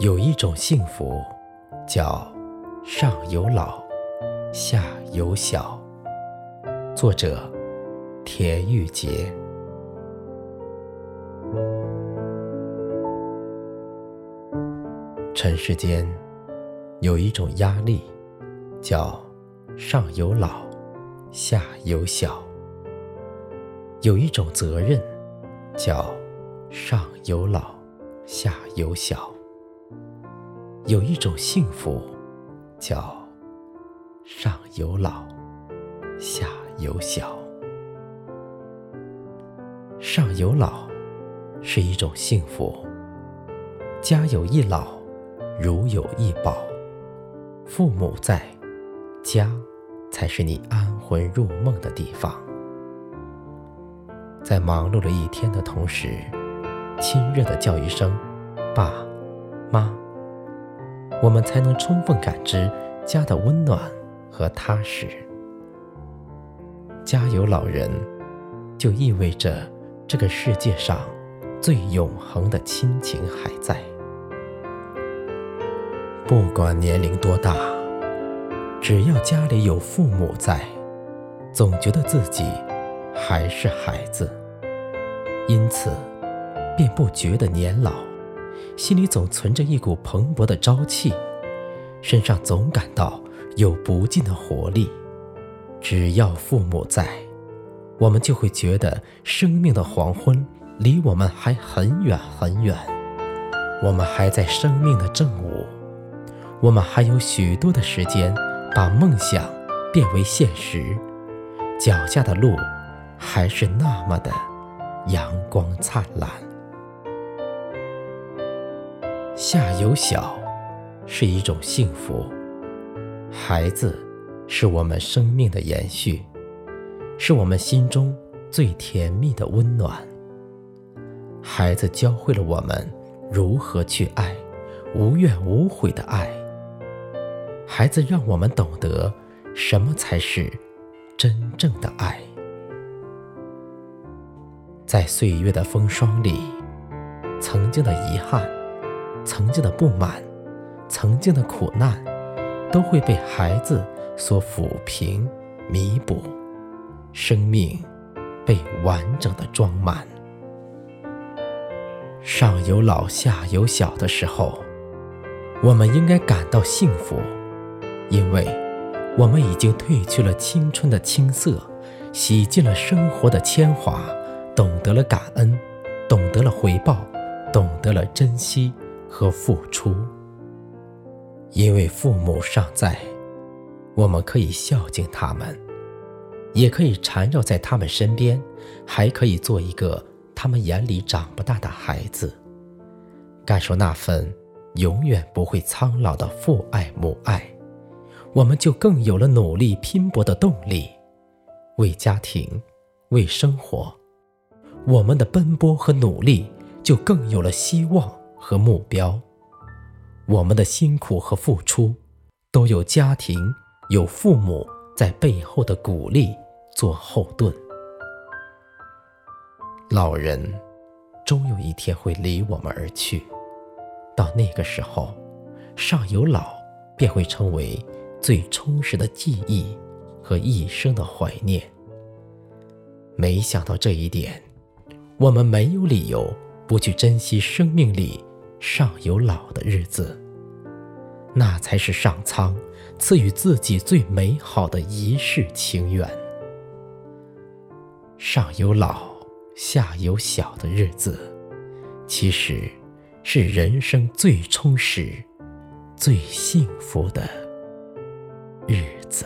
[0.00, 1.22] 有一种幸福，
[1.86, 2.26] 叫
[2.82, 3.84] 上有老，
[4.50, 5.78] 下有小。
[6.96, 7.38] 作者：
[8.24, 9.30] 田玉洁。
[15.34, 16.08] 尘世间
[17.00, 18.00] 有一种压力，
[18.80, 19.22] 叫
[19.76, 20.62] 上有老，
[21.30, 22.42] 下有小。
[24.00, 24.98] 有一种责任，
[25.76, 26.10] 叫
[26.70, 27.74] 上有老，
[28.24, 29.30] 下有小。
[30.90, 32.02] 有一种幸福，
[32.80, 33.16] 叫
[34.24, 35.22] 上有老，
[36.18, 36.48] 下
[36.78, 37.38] 有小。
[40.00, 40.88] 上有老
[41.62, 42.84] 是一种幸福，
[44.00, 44.98] 家有一老，
[45.62, 46.56] 如有一宝。
[47.64, 48.42] 父母在，
[49.22, 49.48] 家
[50.10, 52.34] 才是你安魂入梦的地方。
[54.42, 56.18] 在忙碌了一天的同时，
[57.00, 58.12] 亲热的叫一声
[58.74, 58.92] “爸
[59.70, 59.94] 妈”。
[61.22, 62.70] 我们才能充分感知
[63.04, 63.78] 家的温暖
[64.30, 65.06] 和踏实。
[67.04, 67.90] 家有老人，
[68.78, 69.70] 就意味着
[70.06, 70.98] 这个世界上
[71.60, 73.76] 最永恒的亲情还在。
[76.26, 77.54] 不管年龄多大，
[78.80, 80.60] 只要家里有父母在，
[81.52, 82.44] 总觉得自己
[83.14, 84.30] 还是孩子，
[85.48, 85.90] 因此
[86.76, 88.09] 便不觉得年老。
[88.80, 91.12] 心里总存着一股蓬勃的朝气，
[92.00, 93.20] 身上总感到
[93.56, 94.90] 有不尽的活力。
[95.82, 97.06] 只要父母在，
[97.98, 100.42] 我们就会觉得生命的黄昏
[100.78, 102.74] 离我们还很远很远。
[103.82, 105.66] 我们还在生命的正午，
[106.62, 108.34] 我们还有许多的时间
[108.74, 109.44] 把梦想
[109.92, 110.96] 变为现实。
[111.78, 112.56] 脚下的路
[113.18, 114.32] 还是那么的
[115.08, 116.30] 阳光灿烂。
[119.42, 120.38] 下有小，
[121.06, 122.26] 是一种幸福。
[123.32, 123.98] 孩子，
[124.46, 126.20] 是我们生命的延续，
[127.16, 128.14] 是我们心中
[128.50, 130.06] 最甜蜜的温暖。
[131.40, 132.86] 孩子教会了我们
[133.32, 134.36] 如何去爱，
[134.94, 136.30] 无怨无悔的爱。
[137.66, 139.10] 孩子让我们懂得
[139.54, 140.52] 什么才是
[141.16, 142.20] 真正的爱。
[144.84, 146.34] 在岁月的风霜里，
[147.40, 148.59] 曾经的遗憾。
[149.24, 150.22] 曾经的不满，
[150.88, 152.02] 曾经的苦难，
[152.72, 153.84] 都会被孩子
[154.16, 155.28] 所抚平、
[155.68, 156.22] 弥补，
[157.12, 157.78] 生命
[158.44, 160.06] 被完整的装满。
[162.22, 164.58] 上有老，下有小的时候，
[165.62, 167.16] 我们应该感到幸福，
[168.08, 168.46] 因为
[169.16, 171.58] 我们已经褪去了青春的青涩，
[172.12, 174.00] 洗尽了生活的铅华，
[174.54, 175.58] 懂得了感恩，
[176.08, 177.06] 懂得了回报，
[177.52, 178.72] 懂得了珍惜。
[179.10, 179.92] 和付出，
[181.50, 182.96] 因为父母尚在，
[183.96, 185.58] 我们可以孝敬他们，
[186.54, 188.40] 也可以缠绕在他们身边，
[188.86, 192.32] 还可以做一个他们眼里长不大的孩子，
[193.44, 194.32] 感受那份
[194.76, 197.44] 永远不会苍老的父爱母爱，
[198.32, 200.88] 我们就更有了努力拼搏的动力，
[201.78, 202.48] 为家庭，
[203.08, 203.92] 为生活，
[204.86, 206.46] 我们的奔波和努力
[206.80, 208.19] 就更有了希望。
[208.40, 209.20] 和目标，
[210.26, 211.94] 我们的辛苦和付出，
[212.50, 213.38] 都有家庭、
[213.90, 216.34] 有父母在背后的鼓励
[216.74, 217.54] 做后盾。
[219.90, 220.52] 老人
[221.26, 223.22] 终有一天会离我们而去，
[224.16, 225.14] 到那个时候，
[225.76, 226.54] 上有老
[226.96, 227.78] 便会成为
[228.20, 229.76] 最充实的记忆
[230.22, 231.62] 和一生的怀念。
[233.16, 234.42] 没想到这一点，
[235.18, 236.32] 我们没有理由
[236.66, 238.24] 不去珍惜生命里。
[238.60, 240.20] 上有老的日子，
[241.34, 242.54] 那才是上苍
[242.98, 246.06] 赐予自己最美好的一世情缘。
[248.18, 249.14] 上有老，
[249.56, 251.18] 下有小的日子，
[252.06, 252.70] 其实
[253.22, 255.10] 是人生最充实、
[255.96, 257.22] 最幸福的
[258.68, 259.24] 日子。